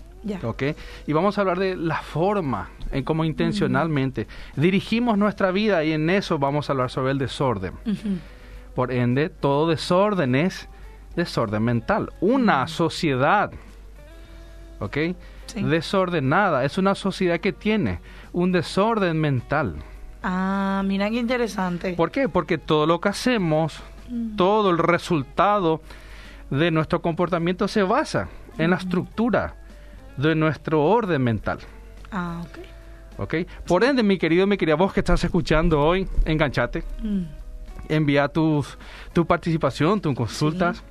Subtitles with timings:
[0.43, 0.63] ¿Ok?
[1.07, 6.11] Y vamos a hablar de la forma en cómo intencionalmente dirigimos nuestra vida y en
[6.11, 7.75] eso vamos a hablar sobre el desorden.
[8.75, 10.69] Por ende, todo desorden es
[11.15, 12.13] desorden mental.
[12.21, 13.51] Una sociedad,
[14.81, 14.99] ¿ok?
[15.55, 18.01] Desordenada es una sociedad que tiene
[18.33, 19.77] un desorden mental.
[20.23, 21.95] Ah, mira qué interesante.
[21.95, 22.29] ¿Por qué?
[22.29, 23.81] Porque todo lo que hacemos,
[24.37, 25.81] todo el resultado
[26.51, 29.55] de nuestro comportamiento se basa en la estructura
[30.17, 31.59] de nuestro orden mental.
[32.11, 32.59] Ah, ok.
[33.19, 33.35] ¿Ok?
[33.67, 36.85] Por ende, mi querido, mi querida, vos que estás escuchando hoy, enganchate.
[37.03, 37.23] Mm.
[37.89, 38.79] Envía tus,
[39.13, 40.83] tu participación, tus consultas.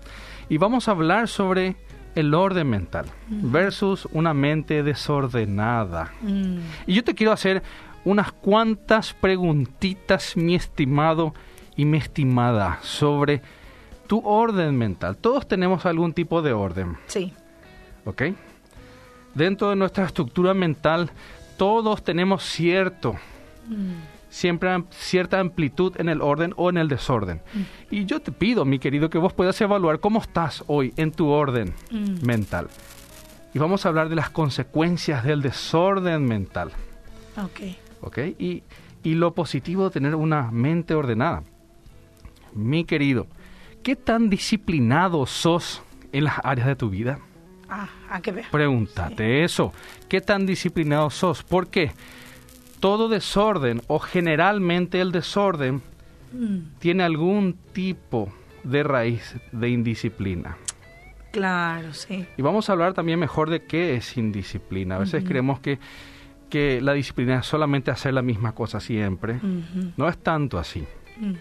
[0.49, 1.75] Y vamos a hablar sobre
[2.15, 3.51] el orden mental mm.
[3.51, 6.13] versus una mente desordenada.
[6.21, 6.57] Mm.
[6.87, 7.61] Y yo te quiero hacer
[8.05, 11.33] unas cuantas preguntitas, mi estimado
[11.75, 13.41] y mi estimada, sobre
[14.07, 15.17] tu orden mental.
[15.17, 16.95] Todos tenemos algún tipo de orden.
[17.07, 17.33] Sí.
[18.05, 18.23] ¿Ok?
[19.35, 21.11] Dentro de nuestra estructura mental,
[21.57, 23.15] todos tenemos cierto,
[23.67, 24.29] mm.
[24.29, 27.41] siempre cierta amplitud en el orden o en el desorden.
[27.53, 27.61] Mm.
[27.91, 31.27] Y yo te pido, mi querido, que vos puedas evaluar cómo estás hoy en tu
[31.27, 32.25] orden mm.
[32.25, 32.69] mental.
[33.53, 36.71] Y vamos a hablar de las consecuencias del desorden mental.
[37.37, 37.75] Ok.
[38.01, 38.17] Ok.
[38.39, 38.63] Y,
[39.03, 41.43] y lo positivo de tener una mente ordenada.
[42.53, 43.27] Mi querido,
[43.83, 47.19] ¿qué tan disciplinado sos en las áreas de tu vida?
[47.69, 48.45] Ah, a que ver.
[48.51, 49.73] Pregúntate eso.
[50.07, 51.43] ¿Qué tan disciplinado sos?
[51.43, 51.91] Porque
[52.79, 55.81] todo desorden o generalmente el desorden
[56.31, 56.79] mm.
[56.79, 58.31] tiene algún tipo
[58.63, 60.57] de raíz de indisciplina.
[61.31, 62.25] Claro, sí.
[62.37, 64.95] Y vamos a hablar también mejor de qué es indisciplina.
[64.95, 65.79] A veces creemos que,
[66.49, 69.39] que la disciplina es solamente hacer la misma cosa siempre.
[69.97, 70.85] No es tanto así.
[71.17, 71.33] Mm.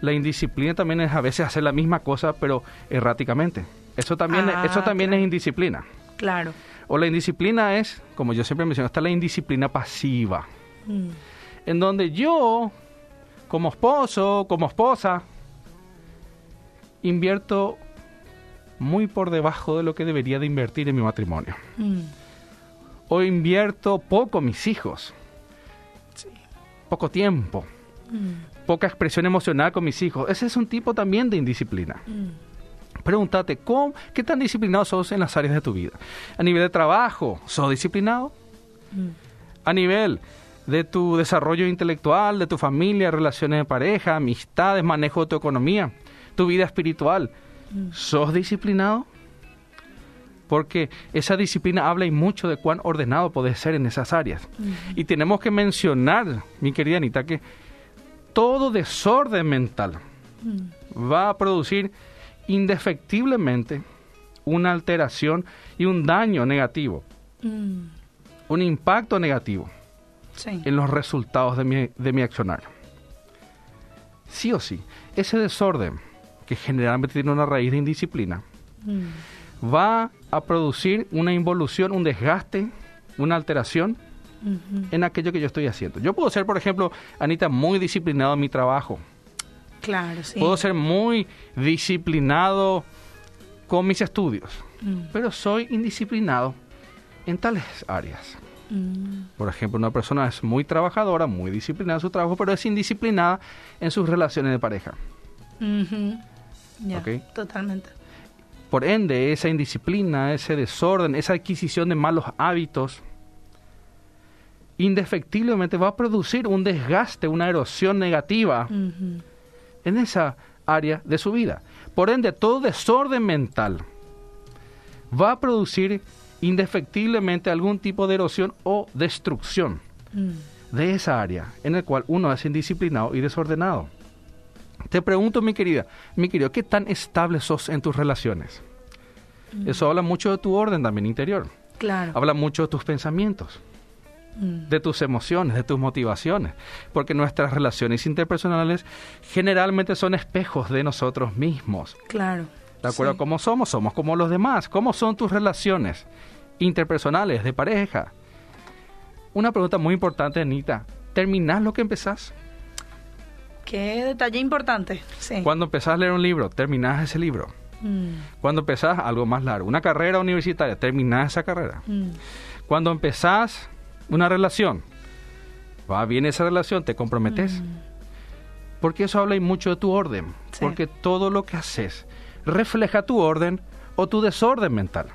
[0.00, 3.64] La indisciplina también es a veces hacer la misma cosa, pero erráticamente.
[3.96, 5.84] Eso también, es, eso ah, también es indisciplina.
[6.16, 6.52] Claro.
[6.88, 10.46] O la indisciplina es, como yo siempre menciono, está la indisciplina pasiva.
[10.86, 11.08] Mm.
[11.66, 12.70] En donde yo,
[13.48, 15.22] como esposo, como esposa,
[17.02, 17.78] invierto
[18.78, 21.54] muy por debajo de lo que debería de invertir en mi matrimonio.
[21.76, 22.00] Mm.
[23.08, 25.14] O invierto poco mis hijos.
[26.88, 27.64] Poco tiempo.
[28.10, 30.28] Mm poca expresión emocional con mis hijos.
[30.28, 32.02] Ese es un tipo también de indisciplina.
[33.04, 33.06] Mm.
[33.06, 35.92] Pregúntate, ¿cómo, ¿qué tan disciplinado sos en las áreas de tu vida?
[36.36, 38.32] A nivel de trabajo, ¿sos disciplinado?
[38.92, 39.08] Mm.
[39.64, 40.20] A nivel
[40.66, 45.92] de tu desarrollo intelectual, de tu familia, relaciones de pareja, amistades, manejo de tu economía,
[46.34, 47.30] tu vida espiritual,
[47.70, 47.92] mm.
[47.92, 49.06] ¿sos disciplinado?
[50.48, 54.46] Porque esa disciplina habla y mucho de cuán ordenado puedes ser en esas áreas.
[54.94, 57.40] Y tenemos que mencionar, mi querida Anita, que
[58.34, 59.94] todo desorden mental
[60.42, 61.10] mm.
[61.10, 61.90] va a producir
[62.48, 63.82] indefectiblemente
[64.44, 65.44] una alteración
[65.78, 67.02] y un daño negativo,
[67.42, 67.80] mm.
[68.48, 69.70] un impacto negativo
[70.46, 72.62] en los resultados de mi, de mi accionar.
[74.28, 74.82] Sí o sí,
[75.16, 76.00] ese desorden,
[76.46, 78.42] que generalmente tiene una raíz de indisciplina,
[78.84, 79.72] mm.
[79.72, 82.68] va a producir una involución, un desgaste,
[83.16, 83.96] una alteración
[84.90, 86.00] en aquello que yo estoy haciendo.
[86.00, 88.98] Yo puedo ser, por ejemplo, Anita, muy disciplinado en mi trabajo.
[89.84, 90.38] Claro, sí.
[90.38, 91.26] Puedo ser muy
[91.56, 92.84] disciplinado
[93.66, 94.50] con mis estudios,
[94.80, 95.00] mm.
[95.12, 96.54] pero soy indisciplinado
[97.26, 98.36] en tales áreas.
[98.70, 99.36] Mm.
[99.36, 103.40] Por ejemplo, una persona es muy trabajadora, muy disciplinada en su trabajo, pero es indisciplinada
[103.80, 104.94] en sus relaciones de pareja.
[107.34, 107.90] Totalmente.
[108.70, 113.02] Por ende, esa indisciplina, ese desorden, esa adquisición de malos hábitos,
[114.78, 118.68] indefectiblemente va a producir un desgaste, una erosión negativa
[119.84, 120.36] en esa
[120.66, 121.62] área de su vida.
[121.94, 123.78] Por ende, todo desorden mental
[125.18, 126.00] va a producir
[126.40, 129.80] indefectiblemente algún tipo de erosión o destrucción
[130.12, 130.76] mm.
[130.76, 133.88] de esa área en el cual uno es indisciplinado y desordenado.
[134.88, 135.86] Te pregunto, mi querida,
[136.16, 138.60] mi querido, ¿qué tan estable sos en tus relaciones?
[139.52, 139.68] Mm.
[139.68, 141.48] Eso habla mucho de tu orden también interior.
[141.78, 142.12] Claro.
[142.14, 143.60] Habla mucho de tus pensamientos.
[144.36, 146.54] De tus emociones, de tus motivaciones,
[146.92, 148.84] porque nuestras relaciones interpersonales
[149.22, 151.96] generalmente son espejos de nosotros mismos.
[152.08, 152.46] Claro.
[152.82, 154.68] De acuerdo a cómo somos, somos como los demás.
[154.68, 156.06] ¿Cómo son tus relaciones
[156.58, 158.12] interpersonales, de pareja?
[159.32, 160.84] Una pregunta muy importante, Anita.
[161.14, 162.34] ¿Terminás lo que empezás?
[163.64, 165.02] Qué detalle importante.
[165.18, 165.42] Sí.
[165.42, 167.46] Cuando empezás a leer un libro, terminás ese libro.
[167.80, 168.14] Mm.
[168.40, 171.82] Cuando empezás algo más largo, una carrera universitaria, terminás esa carrera.
[171.86, 172.10] Mm.
[172.66, 173.68] Cuando empezás
[174.08, 174.82] una relación,
[175.90, 177.60] va bien esa relación, te comprometes.
[177.60, 177.64] Mm.
[178.80, 180.34] Porque eso habla mucho de tu orden.
[180.60, 182.06] Porque todo lo que haces
[182.44, 183.60] refleja tu orden
[183.96, 185.06] o tu desorden mental.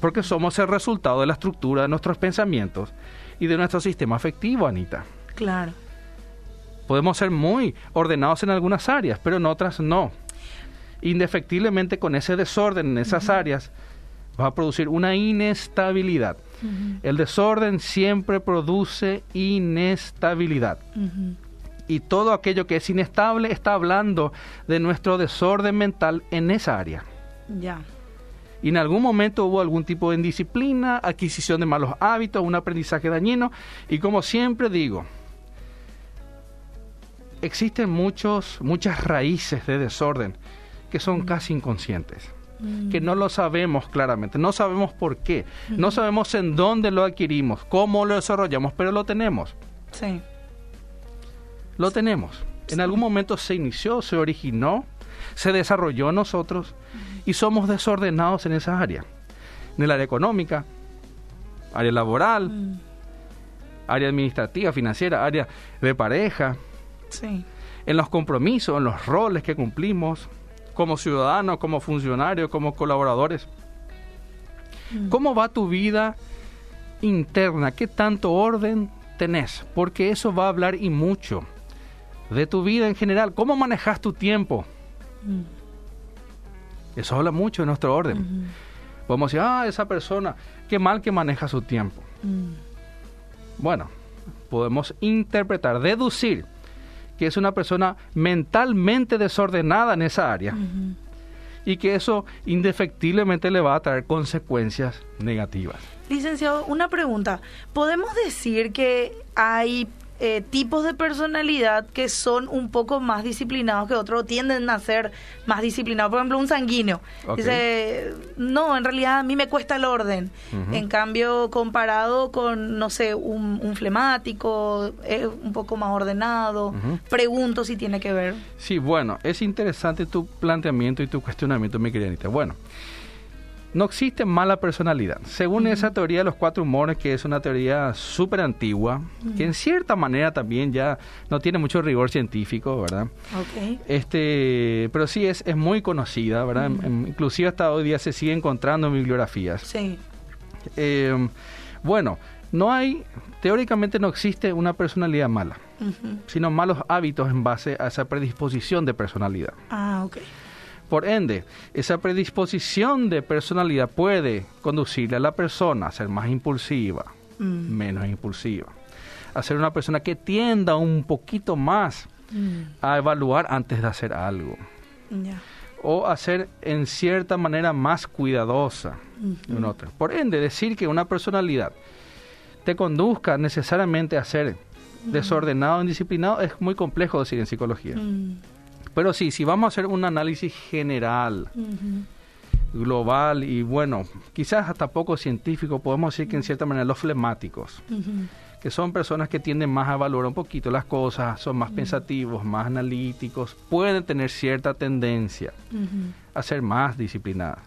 [0.00, 2.94] Porque somos el resultado de la estructura de nuestros pensamientos
[3.38, 5.04] y de nuestro sistema afectivo, Anita.
[5.34, 5.72] Claro.
[6.86, 10.10] Podemos ser muy ordenados en algunas áreas, pero en otras no.
[11.02, 13.70] Indefectiblemente con ese desorden en esas áreas
[14.40, 16.38] va a producir una inestabilidad.
[17.02, 20.78] El desorden siempre produce inestabilidad
[21.88, 24.32] y todo aquello que es inestable está hablando
[24.68, 27.02] de nuestro desorden mental en esa área.
[27.58, 27.80] Ya.
[28.62, 33.08] Y en algún momento hubo algún tipo de indisciplina, adquisición de malos hábitos, un aprendizaje
[33.08, 33.50] dañino.
[33.88, 35.06] Y como siempre digo,
[37.40, 40.36] existen muchos, muchas raíces de desorden
[40.90, 42.90] que son casi inconscientes, mm.
[42.90, 47.64] que no lo sabemos claramente, no sabemos por qué, no sabemos en dónde lo adquirimos,
[47.64, 49.54] cómo lo desarrollamos, pero lo tenemos.
[49.90, 50.20] Sí
[51.78, 52.44] lo tenemos.
[52.68, 54.84] En algún momento se inició, se originó,
[55.34, 56.74] se desarrolló nosotros
[57.24, 59.04] y somos desordenados en esa área.
[59.78, 60.64] En el área económica,
[61.72, 62.80] área laboral, mm.
[63.86, 65.48] área administrativa, financiera, área
[65.80, 66.56] de pareja.
[67.86, 70.28] En los compromisos, en los roles que cumplimos
[70.78, 73.48] como ciudadanos, como funcionarios, como colaboradores.
[74.92, 75.08] Mm.
[75.08, 76.14] ¿Cómo va tu vida
[77.00, 77.72] interna?
[77.72, 78.88] ¿Qué tanto orden
[79.18, 79.66] tenés?
[79.74, 81.42] Porque eso va a hablar y mucho
[82.30, 83.34] de tu vida en general.
[83.34, 84.64] ¿Cómo manejas tu tiempo?
[85.24, 85.40] Mm.
[86.94, 88.48] Eso habla mucho de nuestro orden.
[89.08, 90.36] Podemos decir, ah, esa persona,
[90.68, 92.00] qué mal que maneja su tiempo.
[92.22, 92.52] Mm.
[93.58, 93.88] Bueno,
[94.48, 96.46] podemos interpretar, deducir
[97.18, 100.54] que es una persona mentalmente desordenada en esa área
[101.64, 105.76] y que eso indefectiblemente le va a traer consecuencias negativas.
[106.08, 107.42] Licenciado, una pregunta.
[107.74, 109.86] ¿Podemos decir que hay
[110.20, 115.12] eh, tipos de personalidad que son un poco más disciplinados que otros, tienden a ser
[115.46, 116.10] más disciplinados.
[116.10, 117.00] Por ejemplo, un sanguíneo.
[117.36, 120.30] Dice, no, en realidad a mí me cuesta el orden.
[120.72, 126.74] En cambio, comparado con, no sé, un, flemático, es un poco más ordenado.
[127.08, 128.34] Pregunto si tiene que ver.
[128.58, 132.28] Sí, bueno, es interesante tu planteamiento y tu cuestionamiento, mi querida Anita.
[132.28, 132.54] Bueno,
[133.74, 135.20] no existe mala personalidad.
[135.24, 139.02] Según esa teoría de los cuatro humores, que es una teoría súper antigua,
[139.36, 140.98] que en cierta manera también ya
[141.30, 143.08] no tiene mucho rigor científico, ¿verdad?
[143.50, 143.78] Okay.
[143.86, 146.70] Este, pero sí es, es muy conocida, ¿verdad?
[146.70, 149.62] Inclusive hasta hoy día se sigue encontrando en bibliografías.
[149.62, 149.98] Sí.
[150.76, 151.28] Eh,
[151.82, 152.18] bueno,
[152.52, 153.04] no hay,
[153.42, 155.58] teóricamente no existe una personalidad mala,
[156.26, 159.52] sino malos hábitos en base a esa predisposición de personalidad.
[159.70, 160.16] Ah, ok.
[160.88, 167.04] Por ende, esa predisposición de personalidad puede conducirle a la persona a ser más impulsiva,
[167.38, 167.44] mm.
[167.44, 168.68] menos impulsiva,
[169.34, 172.60] a ser una persona que tienda un poquito más mm.
[172.80, 174.56] a evaluar antes de hacer algo.
[175.82, 178.96] O a ser en cierta manera más cuidadosa
[179.96, 181.72] Por ende, decir que una personalidad
[182.64, 184.56] te conduzca necesariamente a ser
[185.04, 185.12] mm.
[185.12, 187.96] desordenado, indisciplinado, es muy complejo decir en psicología.
[188.94, 191.48] Pero sí, si vamos a hacer un análisis general,
[192.72, 197.82] global y bueno, quizás hasta poco científico, podemos decir que en cierta manera los flemáticos,
[198.60, 202.44] que son personas que tienden más a valorar un poquito las cosas, son más pensativos,
[202.44, 205.52] más analíticos, pueden tener cierta tendencia
[206.34, 207.60] a ser más disciplinadas.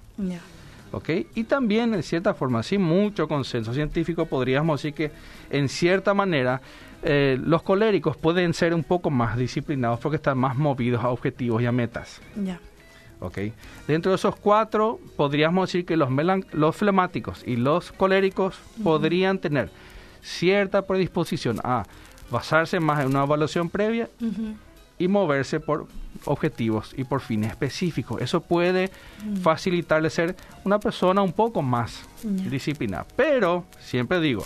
[1.34, 5.12] Y también, en cierta forma, sin mucho consenso científico, podríamos decir que,
[5.50, 6.62] en cierta manera,
[7.04, 11.62] eh, los coléricos pueden ser un poco más disciplinados porque están más movidos a objetivos
[11.62, 12.22] y a metas.
[12.36, 12.60] Ya.
[13.22, 13.38] ¿ok?
[13.88, 16.10] Dentro de esos cuatro, podríamos decir que los,
[16.52, 19.70] los flemáticos y los coléricos podrían tener
[20.22, 21.86] cierta predisposición a
[22.30, 24.10] basarse más en una evaluación previa
[24.98, 25.88] y moverse por
[26.26, 28.22] objetivos y por fines específicos.
[28.22, 28.92] Eso puede
[29.24, 29.38] mm.
[29.38, 33.06] facilitarle ser una persona un poco más disciplinada.
[33.16, 34.46] Pero, siempre digo,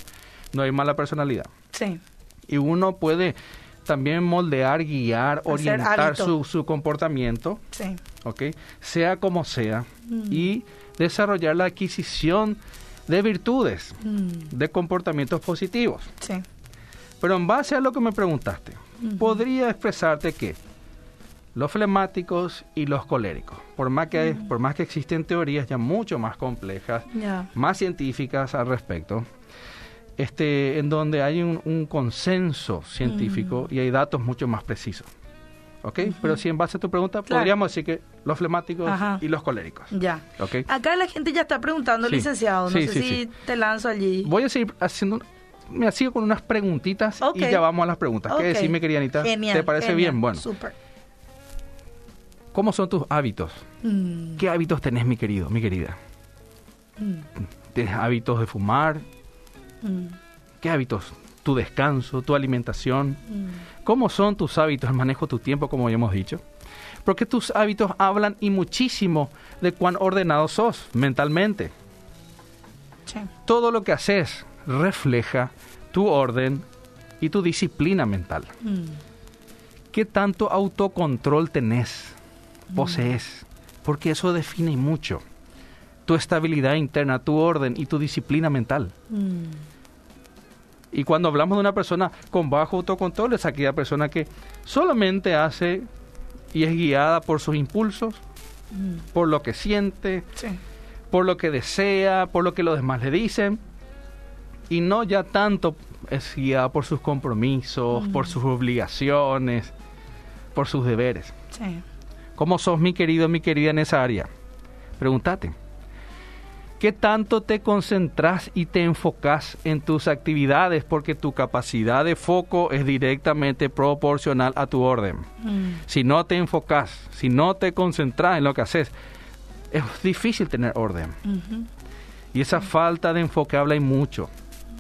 [0.54, 1.46] no hay mala personalidad.
[1.72, 2.00] Sí.
[2.48, 3.36] Y uno puede
[3.86, 7.96] también moldear, guiar, orientar su, comportamiento, sí.
[8.82, 10.34] sea como sea, mm.
[10.34, 10.66] y
[10.98, 12.58] desarrollar la adquisición
[13.08, 14.58] de virtudes, mm.
[14.58, 16.02] de comportamientos positivos.
[16.20, 16.34] Sí.
[17.22, 18.74] Pero en base a lo que me preguntaste,
[19.18, 20.56] podría expresarte que
[21.54, 26.20] los flemáticos y los coléricos, por más que, por más que existen teorías ya mucho
[26.20, 27.04] más complejas,
[27.54, 29.24] más científicas al respecto,
[30.18, 35.08] este, en donde hay un, consenso científico y hay datos mucho más precisos.
[35.84, 36.00] ¿Ok?
[36.20, 38.90] Pero si en base a tu pregunta, podríamos decir que los flemáticos
[39.22, 39.88] y los coléricos.
[39.92, 40.20] Ya.
[40.68, 42.70] Acá la gente ya está preguntando, licenciado.
[42.70, 44.24] No sé si te lanzo allí.
[44.26, 45.20] Voy a seguir haciendo
[45.70, 48.34] me sigo con unas preguntitas y ya vamos a las preguntas.
[48.38, 49.24] ¿Qué decís, mi querida Anita?
[49.24, 50.20] ¿Te parece bien?
[50.20, 50.40] Bueno.
[52.54, 53.52] ¿Cómo son tus hábitos?
[53.84, 54.38] Mm.
[54.38, 55.98] ¿Qué hábitos tenés, mi querido, mi querida?
[56.98, 57.20] Mm.
[57.74, 59.02] ¿Tienes hábitos de fumar?
[59.86, 60.08] Mm.
[60.62, 61.14] ¿Qué hábitos?
[61.44, 63.16] ¿Tu descanso, tu alimentación?
[63.84, 66.42] ¿Cómo son tus hábitos, el manejo de tu tiempo, como ya hemos dicho?
[67.04, 69.30] Porque tus hábitos hablan y muchísimo
[69.62, 71.72] de cuán ordenado sos mentalmente.
[73.46, 75.52] Todo lo que haces, refleja
[75.92, 76.64] tu orden
[77.22, 78.46] y tu disciplina mental.
[78.62, 78.86] Mm.
[79.92, 82.14] ¿Qué tanto autocontrol tenés,
[82.76, 83.46] posees?
[83.84, 85.22] Porque eso define mucho
[86.06, 88.92] tu estabilidad interna, tu orden y tu disciplina mental.
[89.10, 89.75] Mm.
[90.96, 94.28] Y cuando hablamos de una persona con bajo autocontrol, es aquella persona que
[94.64, 95.82] solamente hace
[96.54, 98.16] y es guiada por sus impulsos,
[98.72, 99.12] mm.
[99.12, 100.24] por lo que siente,
[101.12, 103.60] por lo que desea, por lo que los demás le dicen
[104.70, 105.76] y no ya tanto
[106.10, 109.74] es guiada por sus compromisos, por sus obligaciones,
[110.54, 111.34] por sus deberes.
[111.50, 111.82] Sí.
[112.36, 114.30] ¿Cómo sos, mi querido, mi querida, en esa área?
[114.98, 115.52] Pregúntate.
[116.86, 120.84] ¿Qué tanto te concentras y te enfocas en tus actividades?
[120.84, 125.16] Porque tu capacidad de foco es directamente proporcional a tu orden.
[125.42, 125.80] Mm.
[125.88, 128.92] Si no te enfocas, si no te concentras en lo que haces,
[129.72, 131.10] es difícil tener orden.
[132.36, 134.30] Y esa falta de enfoque habla y mucho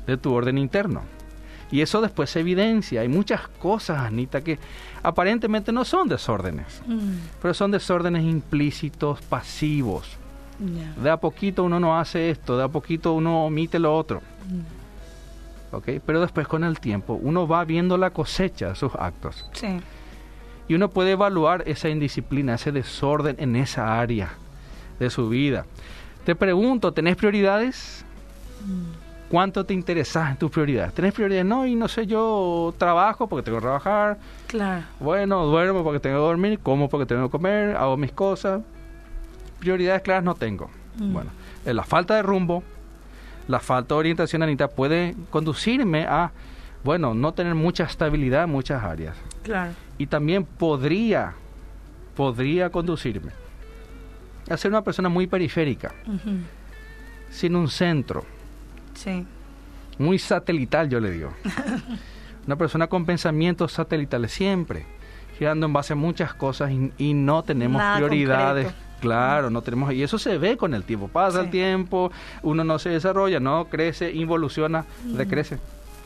[0.05, 1.01] de tu orden interno.
[1.71, 3.01] Y eso después se evidencia.
[3.01, 4.59] Hay muchas cosas, Anita, que
[5.01, 7.39] aparentemente no son desórdenes, mm.
[7.41, 10.19] pero son desórdenes implícitos, pasivos.
[10.57, 14.21] De a poquito uno no hace esto, de a poquito uno omite lo otro.
[14.49, 15.75] Mm.
[15.75, 15.89] ¿Ok?
[16.05, 19.45] Pero después con el tiempo uno va viendo la cosecha de sus actos.
[19.53, 19.79] Sí.
[20.67, 24.33] Y uno puede evaluar esa indisciplina, ese desorden en esa área
[24.99, 25.65] de su vida.
[26.25, 28.05] Te pregunto, ¿tenés prioridades?
[28.65, 30.93] Mm cuánto te interesas en tus prioridades.
[30.93, 31.45] ¿Tenés prioridades?
[31.45, 34.17] No, y no sé, yo trabajo porque tengo que trabajar.
[34.47, 34.83] Claro.
[34.99, 38.61] Bueno, duermo porque tengo que dormir, como porque tengo que comer, hago mis cosas.
[39.65, 40.69] Prioridades claras no tengo.
[40.99, 41.11] Mm.
[41.11, 41.31] Bueno,
[41.65, 42.63] la falta de rumbo,
[43.47, 46.31] la falta de orientación, Anita, puede conducirme a,
[46.83, 49.15] bueno, no tener mucha estabilidad en muchas áreas.
[49.41, 49.71] Claro.
[49.97, 51.33] Y también podría,
[52.15, 53.31] podría conducirme
[54.47, 55.91] a ser una persona muy periférica,
[57.31, 58.23] sin un centro
[58.93, 59.25] Sí.
[59.97, 61.33] Muy satelital, yo le digo.
[62.47, 64.85] Una persona con pensamientos satelitales siempre,
[65.37, 68.73] girando en base a muchas cosas y, no tenemos prioridades.
[68.99, 71.07] Claro, no tenemos, y eso se ve con el tiempo.
[71.07, 72.11] Pasa el tiempo,
[72.41, 75.59] uno no se desarrolla, no crece, involuciona, decrece.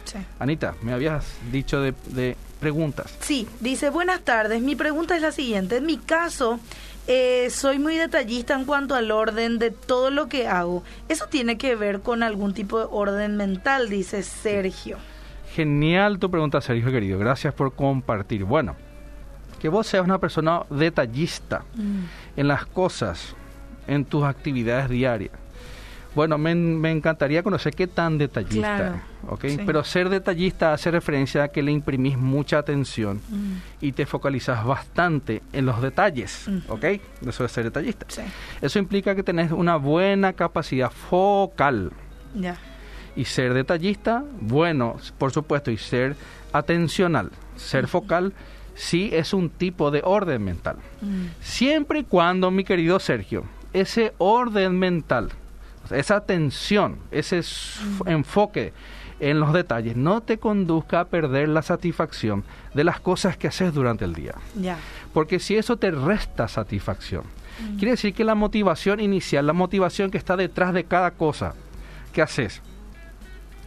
[0.06, 0.18] Sí.
[0.40, 3.16] Anita, me habías dicho de, de preguntas.
[3.20, 4.62] Sí, dice, buenas tardes.
[4.62, 5.78] Mi pregunta es la siguiente.
[5.78, 6.60] En mi caso,
[7.08, 10.84] eh, soy muy detallista en cuanto al orden de todo lo que hago.
[11.08, 14.98] Eso tiene que ver con algún tipo de orden mental, dice Sergio.
[15.56, 17.18] Genial tu pregunta, Sergio querido.
[17.18, 18.44] Gracias por compartir.
[18.46, 18.76] Bueno,
[19.60, 22.04] que vos seas una persona detallista mm.
[22.38, 23.36] en las cosas,
[23.88, 25.32] en tus actividades diarias.
[26.16, 26.52] Bueno, me,
[26.92, 29.04] encantaría conocer qué tan detallista,
[29.66, 33.54] Pero ser detallista hace referencia a que le imprimís mucha atención mm.
[33.82, 36.86] y te focalizas bastante en los detalles, ¿ok?
[37.28, 38.08] Eso es ser detallista.
[38.60, 41.92] Eso implica que tenés una buena capacidad focal.
[43.16, 46.16] Y ser detallista, bueno, por supuesto, y ser
[46.54, 48.34] atencional, ser focal,
[48.80, 50.78] sí es un tipo de orden mental.
[51.02, 51.26] Mm.
[51.42, 53.44] Siempre y cuando, mi querido Sergio,
[53.74, 55.30] ese orden mental
[55.92, 57.42] esa atención, ese
[58.06, 58.74] enfoque
[59.20, 62.44] en los detalles no te conduzca a perder la satisfacción
[62.76, 64.36] de las cosas que haces durante el día.
[65.14, 67.24] Porque si eso te resta satisfacción,
[67.60, 67.78] Mm.
[67.78, 71.54] Quiere decir que la motivación inicial, la motivación que está detrás de cada cosa
[72.14, 72.62] que haces,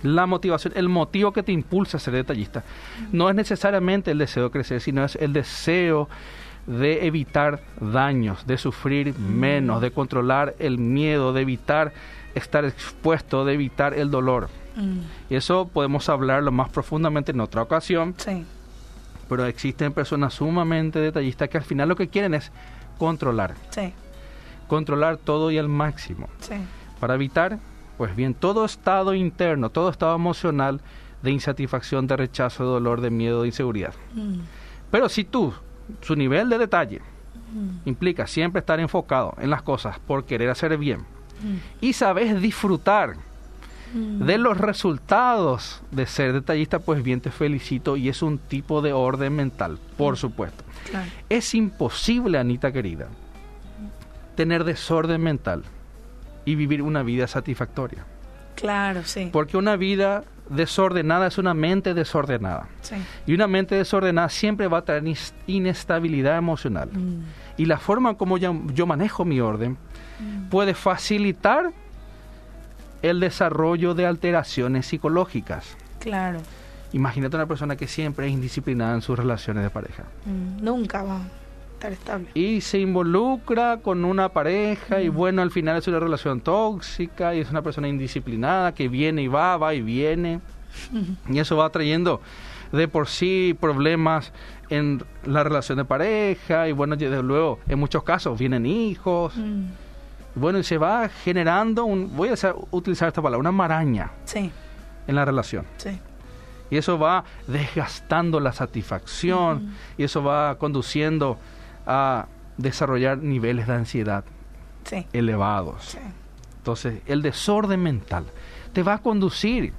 [0.02, 3.16] la motivación, el motivo que te impulsa a ser detallista, mm.
[3.16, 6.08] no es necesariamente el deseo de crecer, sino es el deseo
[6.66, 9.38] de evitar daños, de sufrir mm.
[9.38, 11.92] menos, de controlar el miedo, de evitar
[12.34, 14.48] estar expuesto, de evitar el dolor.
[15.28, 18.14] Y eso podemos hablarlo más profundamente en otra ocasión.
[18.16, 18.46] Sí
[19.32, 22.52] pero existen personas sumamente detallistas que al final lo que quieren es
[22.98, 23.54] controlar.
[23.70, 23.94] Sí.
[24.68, 26.28] Controlar todo y al máximo.
[26.40, 26.56] Sí.
[27.00, 27.58] Para evitar,
[27.96, 30.80] pues bien, todo estado interno, todo estado emocional
[31.22, 33.94] de insatisfacción, de rechazo, de dolor, de miedo, de inseguridad.
[34.14, 34.40] Mm.
[34.90, 35.52] Pero si tú,
[36.00, 37.88] su nivel de detalle, mm.
[37.88, 41.56] implica siempre estar enfocado en las cosas por querer hacer bien mm.
[41.80, 43.16] y sabes disfrutar
[43.94, 48.94] de los resultados de ser detallista, pues bien te felicito y es un tipo de
[48.94, 50.64] orden mental, por supuesto.
[51.28, 53.08] Es imposible, Anita querida,
[54.34, 55.64] tener desorden mental
[56.44, 58.04] y vivir una vida satisfactoria.
[58.54, 59.30] Claro, sí.
[59.32, 62.68] Porque una vida desordenada es una mente desordenada.
[63.26, 65.04] Y una mente desordenada siempre va a traer
[65.46, 66.90] inestabilidad emocional.
[66.92, 67.22] Mm.
[67.56, 69.76] Y la forma como yo, yo manejo mi orden
[70.50, 71.72] puede facilitar
[73.02, 75.76] el desarrollo de alteraciones psicológicas.
[75.98, 76.40] Claro.
[76.92, 80.04] Imagínate una persona que siempre es indisciplinada en sus relaciones de pareja.
[80.26, 81.20] Mm, nunca va
[81.82, 82.28] estar estable.
[82.34, 87.40] Y se involucra con una pareja y bueno, al final es una relación tóxica y
[87.40, 90.40] es una persona indisciplinada que viene y va, va y viene.
[91.28, 92.20] Y eso va trayendo
[92.70, 94.32] de por sí problemas
[94.70, 99.36] en la relación de pareja y bueno, desde luego en muchos casos vienen hijos.
[99.36, 99.66] Mm.
[100.34, 104.50] Bueno, y se va generando, un, voy a utilizar esta palabra, una maraña sí.
[105.06, 105.66] en la relación.
[105.76, 105.98] Sí.
[106.70, 111.36] Y eso va desgastando la satisfacción y eso va conduciendo
[111.86, 114.24] a desarrollar niveles de ansiedad
[115.12, 115.96] elevados.
[116.58, 118.26] Entonces, el desorden mental
[118.72, 119.72] te va a conducir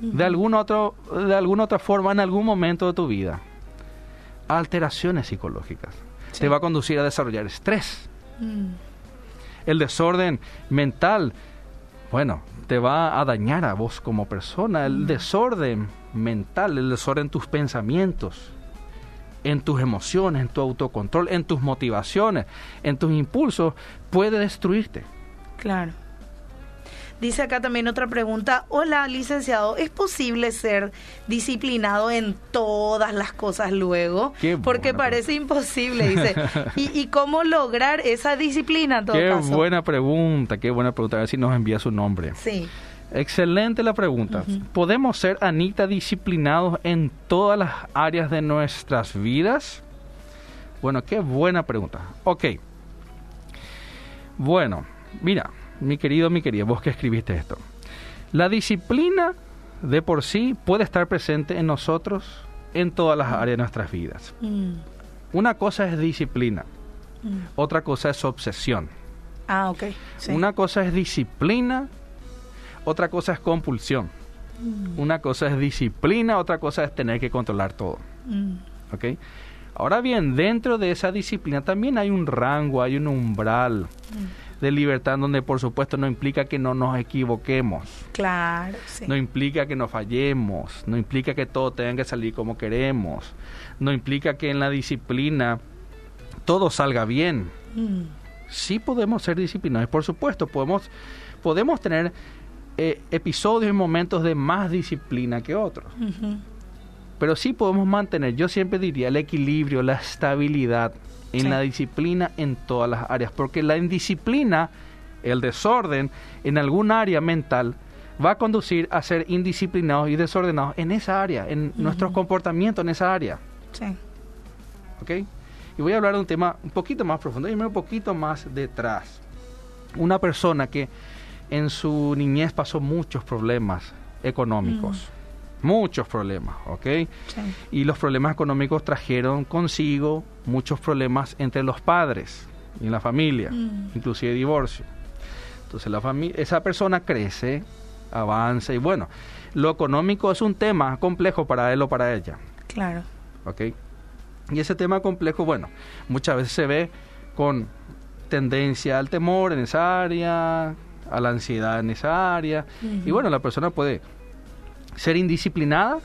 [0.00, 0.94] de, otro,
[1.26, 3.40] de alguna otra forma en algún momento de tu vida
[4.48, 5.94] a alteraciones psicológicas.
[6.38, 8.08] Te va a conducir a desarrollar estrés.
[8.40, 8.72] Mm
[9.66, 11.32] el desorden mental,
[12.10, 14.86] bueno, te va a dañar a vos como persona.
[14.86, 15.06] El mm.
[15.06, 18.52] desorden mental, el desorden en tus pensamientos,
[19.44, 22.46] en tus emociones, en tu autocontrol, en tus motivaciones,
[22.82, 23.74] en tus impulsos,
[24.10, 25.04] puede destruirte.
[25.58, 25.92] Claro.
[27.20, 28.66] Dice acá también otra pregunta.
[28.68, 30.92] Hola, licenciado, ¿es posible ser
[31.26, 34.34] disciplinado en todas las cosas luego?
[34.62, 36.34] Porque parece imposible, dice.
[36.76, 41.16] ¿Y, cómo lograr esa disciplina en todo Qué buena pregunta, qué buena pregunta.
[41.16, 42.32] A ver si nos envía su nombre.
[42.34, 42.68] Sí.
[43.14, 44.42] Excelente la pregunta.
[44.72, 49.84] ¿Podemos ser, Anita, disciplinados en todas las áreas de nuestras vidas?
[50.82, 52.00] Bueno, qué buena pregunta.
[52.24, 52.44] Ok.
[54.36, 54.84] Bueno,
[55.22, 55.48] mira,
[55.80, 57.56] mi querido, mi querida, vos que escribiste esto.
[58.32, 59.34] La disciplina
[59.80, 62.24] de por sí puede estar presente en nosotros
[62.74, 64.34] en todas las áreas de nuestras vidas.
[64.40, 64.72] Mm.
[65.32, 66.64] Una cosa es disciplina,
[67.22, 67.38] mm.
[67.54, 68.88] otra cosa es obsesión.
[69.46, 69.84] Ah, ok.
[70.30, 71.88] Una cosa es disciplina,
[72.84, 74.08] otra cosa es compulsión.
[74.60, 74.98] Mm.
[74.98, 77.98] Una cosa es disciplina, otra cosa es tener que controlar todo.
[78.92, 79.04] ¿Ok?
[79.74, 83.88] Ahora bien, dentro de esa disciplina también hay un rango, hay un umbral
[84.60, 87.88] de libertad donde por supuesto no implica que no nos equivoquemos.
[88.12, 93.32] Claro, No implica que nos fallemos, no implica que todo tenga que salir como queremos,
[93.80, 95.58] no implica que en la disciplina
[96.44, 97.50] todo salga bien.
[97.74, 98.02] Mm.
[98.48, 100.88] Sí podemos ser disciplinados, por supuesto, podemos,
[101.42, 102.12] podemos tener
[102.76, 105.92] eh, episodios y momentos de más disciplina que otros.
[107.18, 110.92] Pero sí podemos mantener, yo siempre diría, el equilibrio, la estabilidad
[111.32, 114.70] en la disciplina en todas las áreas, porque la indisciplina,
[115.22, 116.10] el desorden
[116.42, 117.74] en algún área mental,
[118.24, 122.88] va a conducir a ser indisciplinados y desordenados en esa área, en nuestros comportamientos en
[122.90, 123.38] esa área.
[123.72, 123.86] Sí.
[125.02, 125.10] ¿Ok?
[125.76, 128.46] Y voy a hablar de un tema un poquito más profundo, y un poquito más
[128.54, 129.20] detrás.
[129.96, 130.88] Una persona que
[131.56, 135.10] en su niñez pasó muchos problemas económicos
[135.64, 136.86] muchos problemas, ¿ok?
[137.72, 142.46] Y los problemas económicos trajeron consigo muchos problemas entre los padres
[142.80, 143.92] y en la familia, mm.
[143.94, 144.84] inclusive divorcio.
[145.64, 147.64] Entonces la familia, esa persona crece,
[148.12, 149.08] avanza y bueno,
[149.54, 152.36] lo económico es un tema complejo para él o para ella.
[152.66, 153.02] Claro.
[153.46, 153.62] ¿Ok?
[154.50, 155.68] Y ese tema complejo, bueno,
[156.08, 156.90] muchas veces se ve
[157.34, 157.66] con
[158.28, 160.74] tendencia al temor en esa área,
[161.16, 162.66] a la ansiedad en esa área.
[163.04, 164.00] Y bueno, la persona puede
[164.96, 165.96] ser indisciplinada,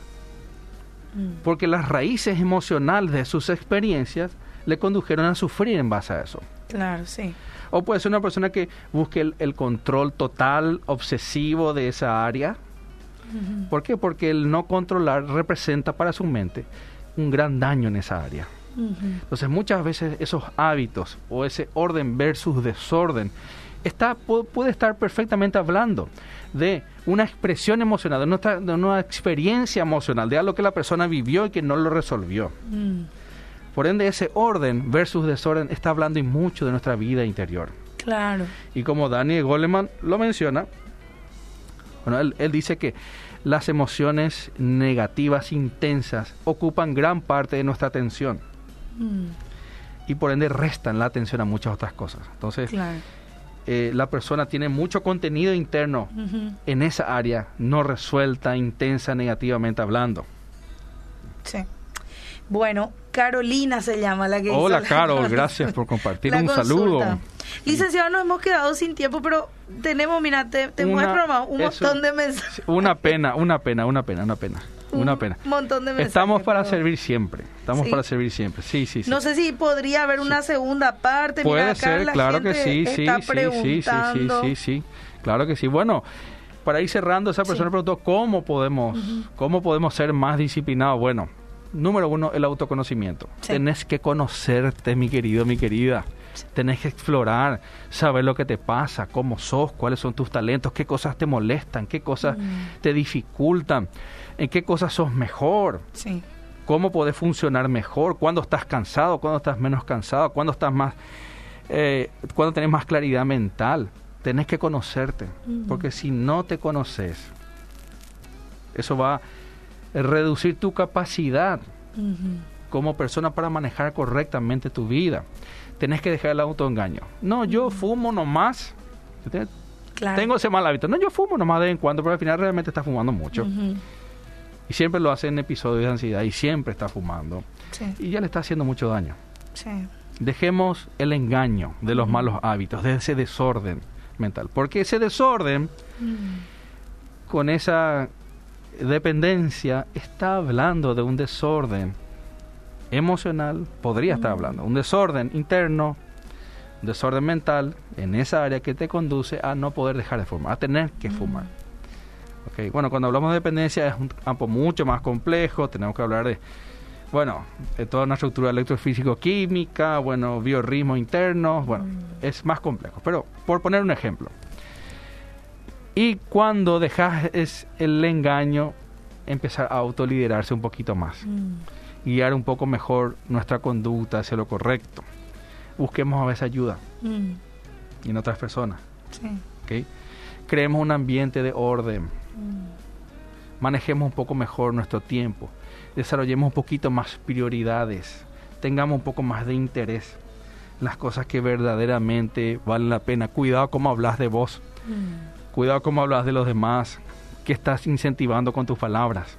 [1.14, 1.42] mm.
[1.44, 4.32] porque las raíces emocionales de sus experiencias
[4.66, 6.40] le condujeron a sufrir en base a eso.
[6.68, 7.34] Claro, sí.
[7.70, 12.56] O puede ser una persona que busque el, control total, obsesivo de esa área.
[13.68, 13.96] ¿Por qué?
[13.96, 16.64] Porque el no controlar representa para su mente
[17.16, 18.48] un gran daño en esa área.
[18.76, 23.30] Entonces muchas veces esos hábitos o ese orden versus desorden
[23.84, 26.08] está, puede estar perfectamente hablando
[26.52, 31.50] de una expresión emocional, de, una experiencia emocional, de algo que la persona vivió y
[31.50, 32.50] que no lo resolvió.
[32.70, 33.02] Mm.
[33.74, 37.70] Por ende, ese orden versus desorden está hablando y mucho de nuestra vida interior.
[37.96, 38.46] Claro.
[38.74, 40.66] Y como Daniel Goleman lo menciona,
[42.04, 42.94] bueno, él, dice que
[43.44, 48.40] las emociones negativas intensas ocupan gran parte de nuestra atención.
[48.98, 49.26] Mm.
[50.08, 52.22] Y por ende restan la atención a muchas otras cosas.
[52.32, 52.72] Entonces,
[53.66, 56.08] eh, la persona tiene mucho contenido interno
[56.66, 60.24] en esa área no resuelta, intensa, negativamente hablando.
[61.44, 61.58] Sí.
[62.48, 66.34] Bueno, Carolina se llama la que Hola, Carol, gracias por compartir.
[66.34, 67.18] Un saludo.
[67.64, 69.48] Licenciado, nos hemos quedado sin tiempo, pero
[69.82, 72.64] tenemos, mira, te, te muestro un montón de mensajes.
[72.66, 74.60] Una pena, una pena, una pena, una pena.
[74.92, 75.38] Una pena.
[75.44, 76.08] Un montón de mensajes.
[76.08, 77.44] Estamos para servir siempre.
[77.60, 78.62] Estamos para servir siempre.
[78.62, 79.10] Sí, sí, sí.
[79.10, 81.42] No sé si podría haber una segunda parte.
[81.42, 84.82] Puede ser, claro que sí, sí, sí, sí, sí, sí, sí,
[85.22, 85.66] Claro que sí.
[85.66, 86.02] Bueno,
[86.64, 88.98] para ir cerrando, esa persona preguntó cómo podemos,
[89.36, 90.98] cómo podemos ser más disciplinados.
[90.98, 91.28] Bueno,
[91.72, 93.28] número uno, el autoconocimiento.
[93.46, 96.04] Tenés que conocerte, mi querido, mi querida.
[96.54, 100.86] Tenés que explorar, saber lo que te pasa, cómo sos, cuáles son tus talentos, qué
[100.86, 102.80] cosas te molestan, qué cosas mm.
[102.80, 103.88] te dificultan,
[104.38, 105.80] en qué cosas sos mejor.
[106.66, 110.94] Cómo podés funcionar mejor, cuándo estás cansado, cuándo estás menos cansado, cuándo estás más,
[111.68, 113.88] eh, cuándo tenés más claridad mental.
[114.22, 115.66] Tenés que conocerte, mm.
[115.66, 117.18] porque si no te conoces,
[118.74, 119.20] eso va
[119.94, 121.60] reducir tu capacidad
[122.68, 125.24] como persona para manejar correctamente tu vida.
[125.80, 127.00] Tenés que dejar el autoengaño.
[127.22, 128.74] No, yo fumo nomás.
[130.14, 130.86] Tengo ese mal hábito.
[130.88, 133.46] No, yo fumo nomás de vez en cuando, pero al final realmente está fumando mucho.
[134.68, 137.42] Y siempre lo hace en episodios de ansiedad y siempre está fumando.
[137.98, 139.14] Y ya le está haciendo mucho daño.
[140.20, 143.80] Dejemos el engaño de los malos hábitos, de ese desorden
[144.18, 144.50] mental.
[144.52, 145.70] Porque ese desorden,
[147.26, 148.10] con esa
[148.78, 151.94] dependencia está hablando de un desorden
[152.90, 155.96] emocional, podría estar hablando, un desorden interno,
[156.82, 160.52] un desorden mental en esa área que te conduce a no poder dejar de fumar,
[160.52, 161.44] a tener que fumar.
[162.52, 162.70] Okay.
[162.70, 166.38] Bueno, cuando hablamos de dependencia es un campo mucho más complejo, tenemos que hablar de,
[167.12, 167.44] bueno,
[167.76, 171.84] de toda una estructura electrofísico-química, bueno, biorritmos internos, bueno,
[172.22, 173.00] es más complejo.
[173.04, 174.30] Pero por poner un ejemplo,
[175.94, 177.30] y cuando dejas
[177.78, 178.72] el engaño,
[179.26, 181.24] empezar a autoliderarse un poquito más.
[181.24, 181.54] Mm.
[182.04, 185.02] Guiar un poco mejor nuestra conducta hacia lo correcto.
[185.76, 186.78] Busquemos a veces ayuda.
[187.02, 187.32] Mm.
[188.04, 188.80] Y en otras personas.
[190.46, 192.04] Creemos un ambiente de orden.
[192.04, 193.60] Mm.
[193.60, 195.48] Manejemos un poco mejor nuestro tiempo.
[195.94, 198.24] Desarrollemos un poquito más prioridades.
[198.60, 200.16] Tengamos un poco más de interés
[200.80, 203.28] las cosas que verdaderamente valen la pena.
[203.28, 204.62] Cuidado cómo hablas de vos.
[205.52, 207.00] Cuidado cómo hablas de los demás,
[207.44, 209.38] qué estás incentivando con tus palabras.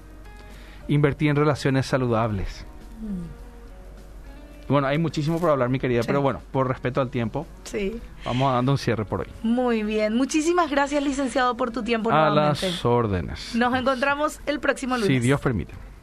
[0.88, 2.66] Invertir en relaciones saludables.
[3.02, 3.42] Mm.
[4.72, 8.00] Bueno, hay muchísimo por hablar, mi querida, pero bueno, por respeto al tiempo, sí.
[8.24, 9.28] vamos dando un cierre por hoy.
[9.44, 12.10] Muy bien, muchísimas gracias, licenciado, por tu tiempo.
[12.10, 13.54] A las órdenes.
[13.54, 15.08] Nos encontramos el próximo lunes.
[15.08, 15.74] Si Dios permite.